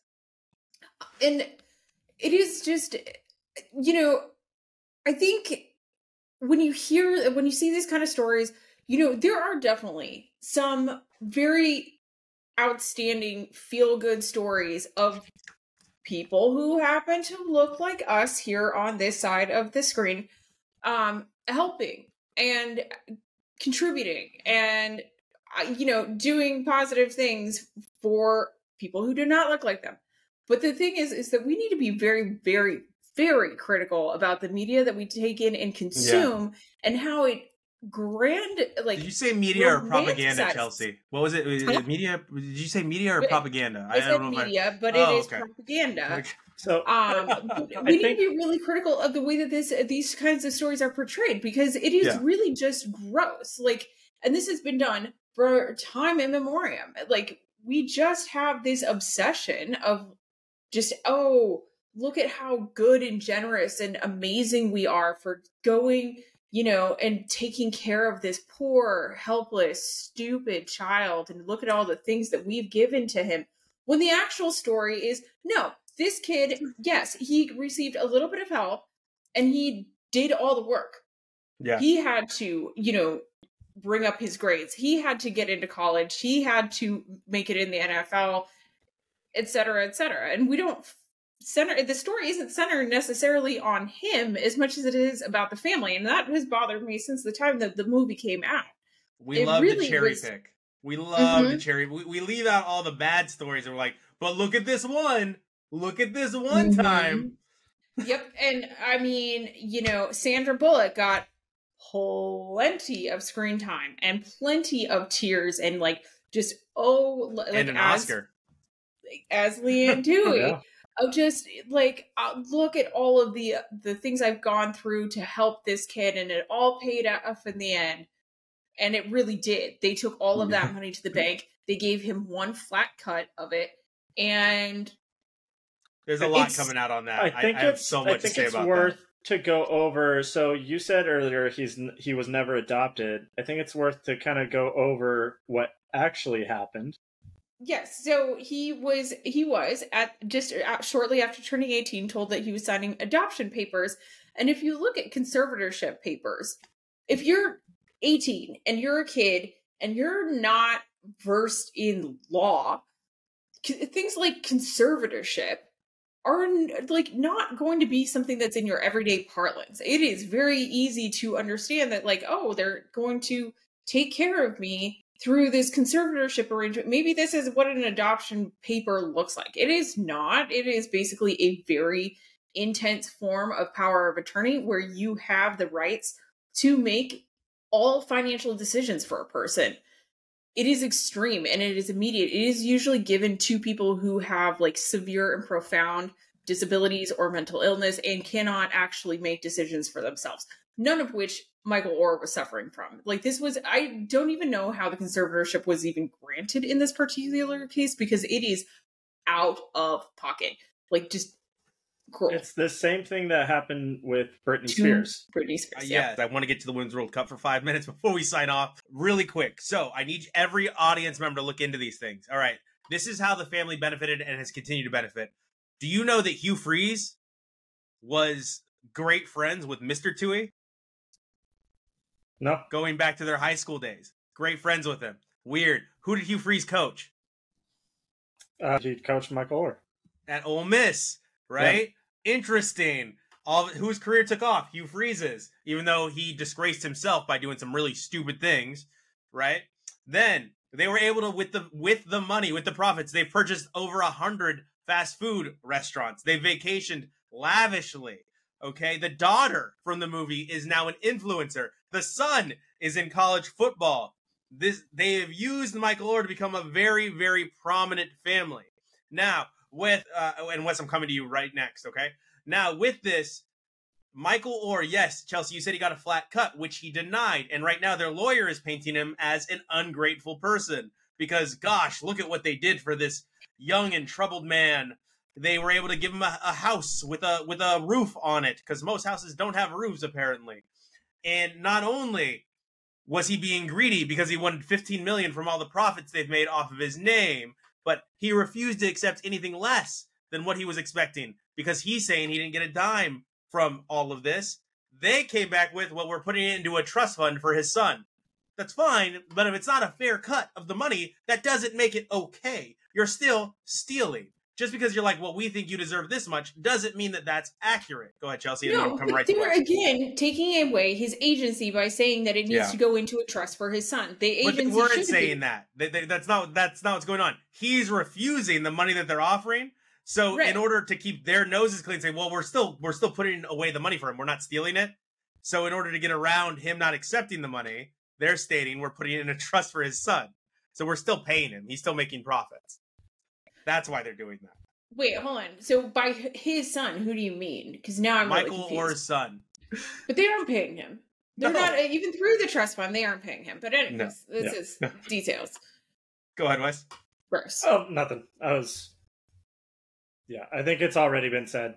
[1.21, 1.45] And
[2.19, 2.95] it is just
[3.81, 4.21] you know
[5.05, 5.67] i think
[6.47, 8.53] when you hear when you see these kind of stories
[8.87, 11.99] you know there are definitely some very
[12.59, 15.21] outstanding feel good stories of
[16.03, 20.27] people who happen to look like us here on this side of the screen
[20.83, 22.05] um helping
[22.37, 22.83] and
[23.59, 25.01] contributing and
[25.57, 27.67] uh, you know doing positive things
[28.01, 29.97] for people who do not look like them.
[30.47, 32.81] But the thing is is that we need to be very very
[33.15, 37.51] very critical about the media that we take in and consume and how it
[37.89, 40.97] grand like Did you say media or propaganda, Chelsea?
[41.11, 41.45] What was it?
[41.45, 42.21] Was it media?
[42.33, 43.87] Did you say media or Wait, propaganda?
[43.89, 45.39] I said know if I- media, but Oh, it is okay.
[45.39, 46.13] propaganda.
[46.19, 46.29] Okay.
[46.57, 49.49] So Um, but I we need think to be really critical of the way that
[49.49, 52.19] this these kinds of stories are portrayed because it is Yeah.
[52.23, 53.59] really just gross.
[53.59, 53.87] Like,
[54.23, 56.85] and this has been done for time immemorial.
[57.09, 60.07] Like, we just have this obsession of
[60.71, 61.63] just oh,
[61.95, 67.29] look at how good and generous and amazing we are for going, you know, and
[67.29, 72.45] taking care of this poor, helpless, stupid child, and look at all the things that
[72.45, 73.45] we've given to him.
[73.85, 78.49] When the actual story is no, this kid, yes, he received a little bit of
[78.49, 78.85] help
[79.33, 81.03] and he did all the work.
[81.59, 81.79] Yeah.
[81.79, 83.21] He had to, you know,
[83.77, 84.73] bring up his grades.
[84.73, 86.19] He had to get into college.
[86.19, 88.45] He had to make it in the NFL,
[89.35, 90.31] et cetera, et cetera.
[90.31, 90.85] And we don't
[91.41, 95.55] center the story isn't centered necessarily on him as much as it is about the
[95.55, 95.95] family.
[95.95, 98.65] And that has bothered me since the time that the movie came out.
[99.19, 100.51] We It love really to cherry was- pick.
[100.83, 101.61] We love to Mhm.
[101.61, 101.87] cherry.
[101.87, 104.85] We, we leave out all the bad stories, and we're like, but look at this
[104.85, 105.37] one.
[105.71, 106.81] Look at this one Mhm.
[106.81, 107.37] time.
[107.97, 108.33] Yep.
[108.39, 111.27] And I mean, you know, Sandra Bullock got
[111.91, 117.77] plenty of screen time and plenty of tears and like just oh like and an
[117.77, 118.29] as Oscar.
[119.31, 120.59] as Leanne Dewey Yeah.
[120.97, 125.21] Of just like uh, look at all of the the things I've gone through to
[125.21, 128.07] help this kid and it all paid off in the end
[128.79, 132.01] and it really did they took all of that money to the bank they gave
[132.01, 133.71] him one flat cut of it
[134.17, 134.93] and
[136.05, 137.19] There's a lot coming out on that.
[137.19, 138.97] I I, think I have it's so I much to think say it's about worth
[139.25, 140.23] to go over.
[140.23, 143.27] So you said earlier he's he was never adopted.
[143.37, 146.97] I think it's worth to kind of go over what actually happened.
[147.59, 152.43] Yes, so he was he was at just uh, shortly after turning 18 told that
[152.43, 153.95] he was signing adoption papers.
[154.35, 156.57] And if you look at conservatorship papers,
[157.07, 157.61] if you're
[158.01, 160.81] 18 and you're a kid and you're not
[161.23, 162.81] versed in law,
[163.63, 165.57] things like conservatorship
[166.25, 166.47] are
[166.89, 169.79] like not going to be something that's in your everyday parlance.
[169.79, 173.53] It is very easy to understand that like oh, they're going to
[173.85, 176.87] take care of me through this conservatorship arrangement.
[176.87, 179.57] Maybe this is what an adoption paper looks like.
[179.57, 180.51] It is not.
[180.51, 182.15] It is basically a very
[182.53, 186.13] intense form of power of attorney where you have the rights
[186.57, 187.25] to make
[187.71, 189.75] all financial decisions for a person.
[190.55, 192.29] It is extreme and it is immediate.
[192.29, 196.11] It is usually given to people who have like severe and profound
[196.45, 200.45] disabilities or mental illness and cannot actually make decisions for themselves.
[200.77, 203.01] None of which Michael Oher was suffering from.
[203.05, 206.91] Like this was I don't even know how the conservatorship was even granted in this
[206.93, 208.65] particular case because it is
[209.27, 210.53] out of pocket.
[210.91, 211.35] Like just
[212.13, 212.31] cruel.
[212.33, 215.25] It's the same thing that happened with Britney To Spears.
[215.35, 215.89] Britney Uh, Spears.
[215.89, 216.15] yeah.
[216.19, 218.49] I want to get to the Women's World Cup for five minutes before we sign
[218.51, 218.79] off.
[218.93, 219.59] Really quick.
[219.59, 222.27] So I need every audience member to look into these things.
[222.31, 222.55] All right.
[222.91, 225.31] This is how the family benefited and has continued to benefit.
[225.79, 227.17] Do you know that Hugh Freeze
[228.03, 228.61] was
[228.93, 230.15] great friends with Mr.
[230.15, 230.51] Tuohy
[232.39, 234.13] No, going back to their high school days?
[234.33, 235.17] Great friends with him.
[235.45, 235.83] Weird.
[236.01, 237.11] Who did Hugh Freeze coach?
[238.63, 239.75] uh, he coached Michael Oher.
[240.27, 241.19] At Ole Miss,
[241.49, 241.93] right?
[242.23, 243.17] Interesting.
[243.45, 244.71] All whose career took off?
[244.71, 248.87] Hugh Freeze's, even though he disgraced himself by doing some really stupid things,
[249.31, 249.61] right?
[250.07, 253.67] Then they were able to with the with the money, with the profits, they purchased
[253.75, 256.23] over a hundred fast food restaurants.
[256.23, 258.24] They vacationed lavishly.
[258.63, 261.69] Okay, the daughter from the movie is now an influencer.
[261.91, 264.15] The son is in college football.
[264.51, 268.65] This they have used Michael Oher to become a very, very prominent family.
[269.11, 271.85] Now, with uh, and Wes, I'm coming to you right next.
[271.85, 272.09] Okay.
[272.45, 273.43] Now, with this,
[274.13, 277.63] Michael Oher, yes, Chelsea, you said he got a flat cut, which he denied, and
[277.63, 282.29] right now their lawyer is painting him as an ungrateful person because, gosh, look at
[282.29, 283.23] what they did for this
[283.57, 284.95] young and troubled man.
[285.37, 288.45] They were able to give him a, a house with a with a roof on
[288.45, 290.63] it because most houses don't have roofs apparently.
[291.23, 292.45] And not only
[293.07, 296.47] was he being greedy because he wanted 15 million from all the profits they've made
[296.47, 300.77] off of his name, but he refused to accept anything less than what he was
[300.77, 304.59] expecting because he's saying he didn't get a dime from all of this.
[304.97, 308.05] They came back with, well, we're putting it into a trust fund for his son.
[308.57, 311.93] That's fine, but if it's not a fair cut of the money, that doesn't make
[311.93, 312.77] it okay.
[312.95, 314.27] You're still stealing.
[314.57, 317.51] Just because you're like, well, we think you deserve this much, doesn't mean that that's
[317.61, 318.13] accurate.
[318.21, 318.69] Go ahead, Chelsea.
[318.71, 322.51] No, come right to they're again taking away his agency by saying that it needs
[322.67, 322.71] Yeah.
[322.71, 324.15] to go into a trust for his son.
[324.19, 325.39] The But they weren't saying be.
[325.41, 325.67] that.
[325.75, 327.35] They- they- that's not that's not what's going on.
[327.51, 329.71] He's refusing the money that they're offering.
[330.05, 330.49] So Right.
[330.49, 333.71] in order to keep their noses clean, say, well, we're still we're still putting away
[333.71, 334.15] the money for him.
[334.17, 334.91] We're not stealing it.
[335.41, 339.13] So in order to get around him not accepting the money, they're stating we're putting
[339.13, 340.29] it in a trust for his son.
[340.71, 341.65] So we're still paying him.
[341.67, 342.79] He's still making profits.
[343.65, 344.51] That's why they're doing that.
[344.95, 345.47] Wait, hold on.
[345.59, 347.73] So by his son, who do you mean?
[347.73, 349.41] Because now I'm Michael really or his son.
[350.07, 350.99] But they aren't paying him.
[351.37, 351.59] They're No.
[351.59, 352.95] not uh, even through the trust fund.
[352.95, 353.57] They aren't paying him.
[353.61, 353.97] But anyways,
[354.29, 354.41] No.
[354.41, 354.87] this Yeah.
[354.87, 355.51] is details.
[356.37, 356.85] Go ahead, Wes.
[357.29, 357.63] Gross.
[357.65, 358.23] Oh, nothing.
[358.41, 358.91] I was.
[360.27, 361.75] Yeah, I think it's already been said.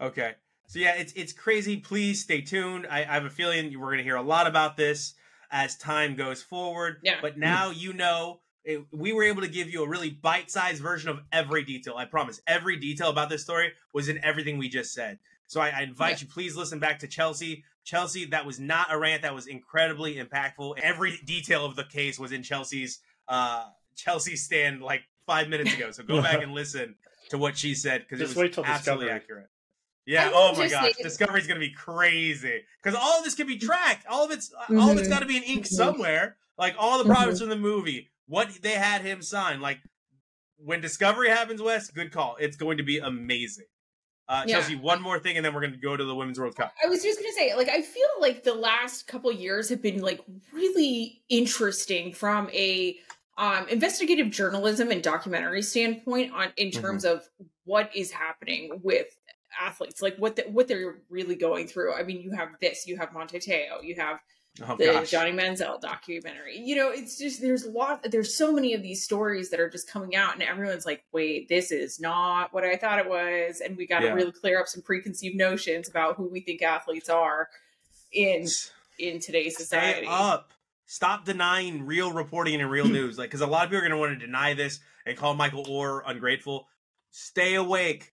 [0.00, 0.34] Okay.
[0.66, 1.78] So yeah, it's it's crazy.
[1.78, 2.86] Please stay tuned.
[2.88, 5.14] I, I have a feeling we're going to hear a lot about this
[5.50, 6.98] as time goes forward.
[7.02, 7.16] Yeah.
[7.20, 11.08] But now you know it, we were able to give you a really bite-sized version
[11.08, 11.94] of every detail.
[11.96, 12.40] I promise.
[12.46, 15.18] Every detail about this story was in everything we just said.
[15.46, 17.64] So I, I invite you, please listen back to Chelsea.
[17.84, 19.22] Chelsea, that was not a rant.
[19.22, 20.78] That was incredibly impactful.
[20.82, 23.64] Every detail of the case was in Chelsea's uh
[23.96, 25.90] Chelsea's stand like five minutes ago.
[25.90, 26.94] So go back and listen
[27.30, 29.20] to what she said because it was wait till absolutely Discovery.
[29.22, 29.48] accurate.
[30.06, 30.28] Yeah.
[30.28, 30.94] I Oh my gosh.
[30.96, 34.06] say- Discovery's gonna be crazy because all of this can be tracked.
[34.06, 35.68] All of it's all of it's got to be in ink Mhm.
[35.68, 36.36] somewhere.
[36.58, 39.60] Like all the profits from the movie, what they had him sign.
[39.60, 39.78] Like
[40.56, 42.36] when Discovery happens, Wes, good call.
[42.38, 43.66] It's going to be amazing.
[44.28, 44.54] Uh, Yeah.
[44.60, 46.72] Chelsea, one more thing, and then we're going to go to the Women's World Cup.
[46.84, 50.00] I was just gonna say, like, I feel like the last couple years have been
[50.00, 50.20] like
[50.52, 52.96] really interesting from a
[53.36, 56.80] um, investigative journalism and documentary standpoint on in Mm-hmm.
[56.80, 57.28] terms of
[57.64, 59.06] what is happening with
[59.60, 61.92] athletes, like what the, what they're really going through.
[61.94, 64.18] I mean, you have this, you have Manti Te'o, you have
[64.68, 65.10] Oh the gosh.
[65.10, 66.58] Johnny Manziel documentary.
[66.58, 69.70] You know, it's just there's a lot there's so many of these stories that are
[69.70, 73.60] just coming out and everyone's like, "Wait, this is not what I thought it was."
[73.60, 74.14] And we got to Yeah.
[74.14, 77.48] really clear up some preconceived notions about who we think athletes are
[78.12, 78.46] in
[78.98, 80.06] in today's Stay society.
[80.10, 80.52] up.
[80.86, 83.16] Stop denying real reporting and real news.
[83.16, 85.34] Like, because a lot of people are going to want to deny this and call
[85.34, 86.66] Michael Oher ungrateful.
[87.12, 88.12] Stay awake.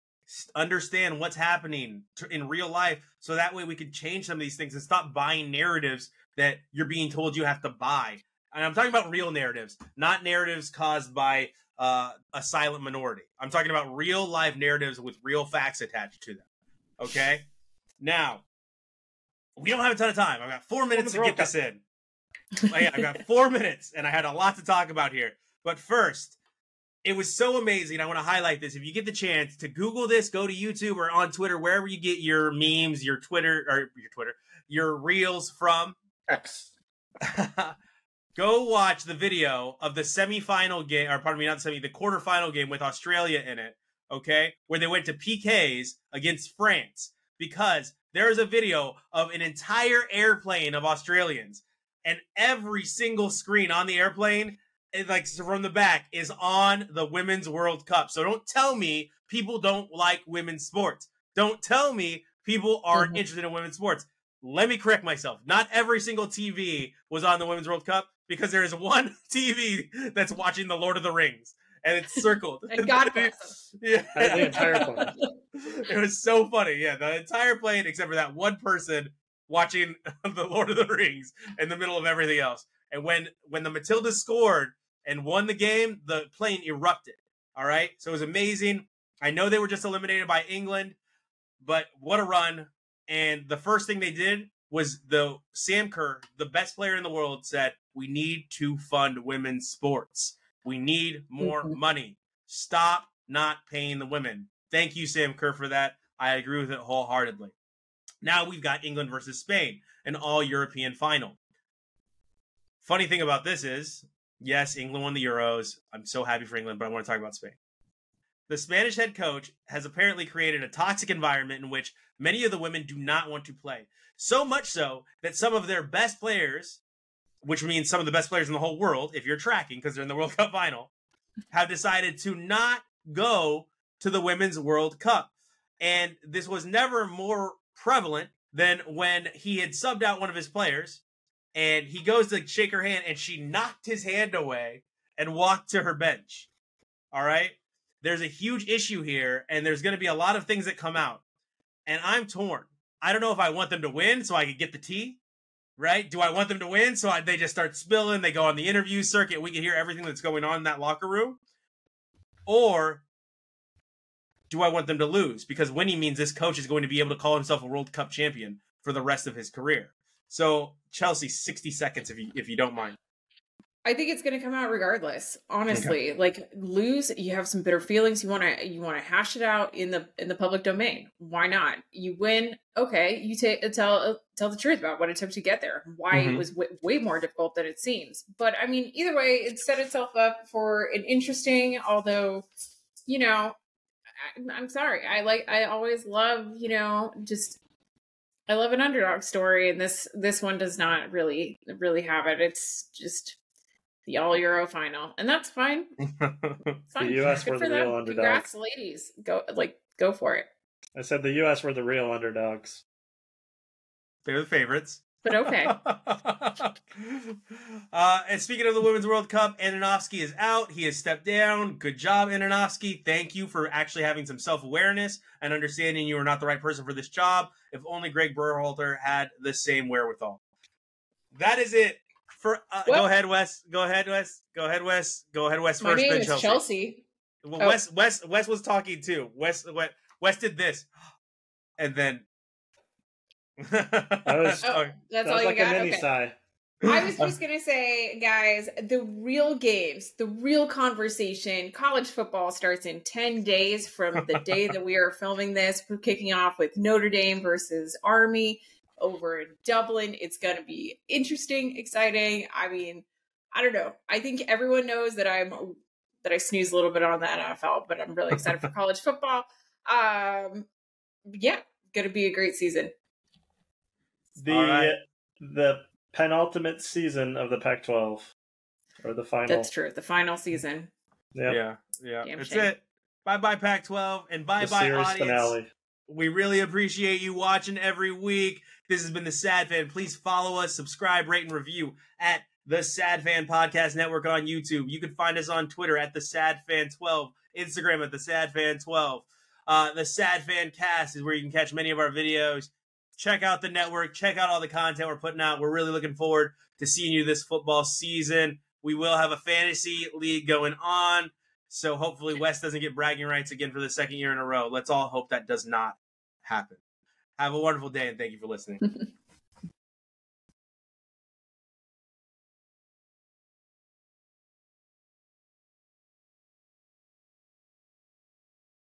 [0.56, 4.58] Understand what's happening in real life, so that way we can change some of these
[4.58, 8.22] things and stop buying narratives that you're being told you have to buy.
[8.54, 13.24] And I'm talking about real narratives, not narratives caused by uh, a silent minority.
[13.40, 16.46] I'm talking about real life narratives with real facts attached to them.
[17.00, 17.42] Okay.
[18.00, 18.42] Now,
[19.56, 20.42] we don't have a ton of time.
[20.42, 21.82] I've got four minutes to get this in.
[22.64, 25.34] Oh, yeah, I've got four minutes, and I had a lot to talk about here.
[25.66, 26.37] But first,
[27.08, 28.02] it was so amazing.
[28.02, 28.76] I want to highlight this.
[28.76, 31.88] If you get the chance to Google this, go to YouTube or on Twitter, wherever
[31.88, 34.34] you get your memes, your Twitter or your Twitter,
[34.68, 35.96] your reels from.
[36.28, 36.74] X.
[38.38, 41.88] go watch the video of the semifinal game, or pardon me, not the semi, the
[41.88, 43.78] quarterfinal game with Australia in it.
[44.12, 49.42] Okay, where they went to PKs against France because there is a video of an
[49.42, 51.64] entire airplane of Australians,
[52.04, 54.58] and every single screen on the airplane
[55.08, 58.10] like from the back is on the Women's World Cup.
[58.10, 61.10] So don't tell me people don't like women's sports.
[61.36, 63.18] Don't tell me people aren't Mhm.
[63.18, 64.06] interested in women's sports.
[64.42, 65.42] Let me correct myself.
[65.46, 69.90] Not every single TV was on the Women's World Cup because there is one TV
[70.14, 72.64] that's watching the Lord of the Rings and it's circled.
[72.70, 74.04] And God bless yeah.
[74.16, 75.14] The entire plane.
[75.90, 76.76] it was so funny.
[76.76, 79.10] Yeah, the entire plane except for that one person
[79.50, 82.66] watching the Lord of the Rings in the middle of everything else.
[82.92, 84.70] And when when the Matildas scored
[85.06, 87.16] and won the game, the plane erupted.
[87.56, 88.88] All right, so it was amazing.
[89.22, 90.96] I know they were just eliminated by England,
[91.66, 92.68] but what a run!
[93.08, 97.10] And the first thing they did was the Sam Kerr, the best player in the
[97.10, 100.38] world, said, "We need to fund women's sports.
[100.64, 101.76] We need more Mhm.
[101.76, 102.18] money.
[102.46, 105.98] Stop not paying the women." Thank you, Sam Kerr, for that.
[106.20, 107.52] I agree with it wholeheartedly.
[108.22, 111.40] Now we've got England versus Spain, an all European final.
[112.88, 114.06] Funny thing about this is,
[114.40, 115.76] yes, England won the Euros.
[115.92, 117.52] I'm so happy for England, but I want to talk about Spain.
[118.48, 122.58] The Spanish head coach has apparently created a toxic environment in which many of the
[122.58, 123.88] women do not want to play.
[124.16, 126.80] So much so that some of their best players,
[127.42, 129.96] which means some of the best players in the whole world, if you're tracking because
[129.96, 130.92] they're in the World Cup final,
[131.50, 133.68] have decided to not go
[134.00, 135.34] to the Women's World Cup.
[135.82, 140.48] And this was never more prevalent than when he had subbed out one of his
[140.48, 141.02] players
[141.58, 144.84] and he goes to shake her hand and she knocked his hand away
[145.18, 146.52] and walked to her bench.
[147.12, 147.50] All right?
[148.04, 150.78] There's a huge issue here and there's going to be a lot of things that
[150.78, 151.24] come out.
[151.88, 152.66] And I'm torn.
[153.02, 155.18] I don't know if I want them to win so I can get the tea,
[155.80, 156.08] right?
[156.10, 158.56] Do I want them to win so I, they just start spilling, they go on
[158.56, 161.40] the interview circuit, we can hear everything that's going on in that locker room?
[162.46, 163.02] Or
[164.52, 165.44] do I want them to lose?
[165.44, 167.92] Because winning means this coach is going to be able to call himself a World
[167.92, 169.90] Cup champion for the rest of his career.
[170.28, 172.96] So Chelsea, sixty seconds if you if you don't mind.
[173.86, 175.38] I think it's going to come out regardless.
[175.50, 178.22] Honestly, like lose, you have some bitter feelings.
[178.22, 181.10] You want to you want to hash it out in the in the public domain.
[181.20, 181.78] Why not?
[181.94, 182.58] You win.
[182.76, 185.84] Okay, you take tell tell the truth about what it took to get there.
[185.96, 186.34] Why Mhm.
[186.34, 188.26] it was w- way more difficult than it seems.
[188.38, 191.80] But I mean, either way, it set itself up for an interesting.
[191.80, 192.44] Although,
[193.06, 193.56] you know,
[194.36, 195.08] I, I'm sorry.
[195.08, 195.46] I like.
[195.48, 196.52] I always love.
[196.58, 197.60] You know, just
[198.50, 202.40] I love an underdog story, and this this one does not really really have it.
[202.40, 203.38] It's just
[204.06, 205.86] the All Euro final, and that's fine.
[206.00, 207.08] It's fine.
[207.08, 207.88] The US Good were for the them.
[207.88, 208.52] real underdogs.
[208.52, 209.12] Congrats, ladies.
[209.22, 210.46] Go like go for it.
[210.96, 211.64] I said the U.S.
[211.64, 212.84] were the real underdogs.
[214.26, 215.02] They're the favorites.
[215.28, 215.66] But okay.
[217.94, 220.72] uh, and speaking of the Women's World Cup, Andonovski is out.
[220.72, 221.78] He has stepped down.
[221.78, 223.04] Good job, Andonovski.
[223.04, 226.62] Thank you for actually having some self awareness and understanding you are not the right
[226.62, 227.50] person for this job.
[227.72, 230.42] If only Greg Berhalter had the same wherewithal.
[231.40, 232.00] That is it.
[232.40, 233.64] For uh, go ahead, Wes.
[233.70, 234.42] Go ahead, Wes.
[234.56, 235.26] Go ahead, Wes.
[235.34, 235.82] Go ahead, Wes.
[235.82, 236.42] My First, name is Chelsea.
[236.42, 237.04] Chelsea.
[237.44, 237.68] Well, Oh.
[237.68, 239.30] Wes, Wes, Wes was talking too.
[239.36, 239.90] Wes, Wes,
[240.22, 240.86] Wes did this,
[241.78, 242.22] and then.
[243.72, 244.92] was- Oh, Okay.
[245.12, 245.68] That's that all was you like got.
[245.76, 246.00] a mini Okay.
[246.00, 246.34] sigh.
[246.84, 251.72] I was just gonna say, guys, the real games, the real conversation.
[251.72, 255.82] College football starts in ten days from the day that we are filming this.
[255.90, 258.62] We're kicking off with Notre Dame versus Army
[259.00, 260.16] over in Dublin.
[260.22, 262.48] It's gonna be interesting, exciting.
[262.56, 263.04] I mean,
[263.52, 263.94] I don't know.
[264.08, 265.76] I think everyone knows that I'm
[266.24, 269.00] that I snooze a little bit on the NFL, but I'm really excited for college
[269.00, 269.46] football.
[269.92, 270.66] Um,
[271.32, 271.58] yeah,
[271.96, 272.92] gonna be a great season.
[274.44, 274.94] The All right.
[275.42, 275.82] the
[276.14, 278.22] penultimate season of the Pac-12
[279.04, 279.48] or the final.
[279.48, 279.92] That's true.
[279.94, 280.90] The final season.
[281.34, 281.54] Yep.
[281.54, 282.24] Yeah, yeah.
[282.26, 282.60] Damn That's shame.
[282.60, 282.84] it.
[283.26, 285.20] Bye bye Pac 12 and bye The bye series audience.
[285.30, 285.68] finale.
[286.10, 288.62] We really appreciate you watching every week.
[288.88, 289.90] This has been the Sad Fan.
[289.90, 294.86] Please follow us, subscribe, rate, and review at the Sad Fan Podcast Network on YouTube.
[294.88, 298.54] You can find us on Twitter at the Sad Fan 12, Instagram at the Sad
[298.54, 299.22] Fan 12.
[299.68, 302.70] Uh, the Sad Fan Cast is where you can catch many of our videos.
[303.18, 304.14] Check out the network.
[304.14, 305.60] Check out all the content we're putting out.
[305.60, 308.60] We're really looking forward to seeing you this football season.
[308.84, 311.32] We will have a fantasy league going on.
[311.68, 314.70] So hopefully Wes doesn't get bragging rights again for the second year in a row.
[314.72, 315.98] Let's all hope that does not
[316.42, 316.78] happen.
[317.38, 318.80] Have a wonderful day and thank you for listening.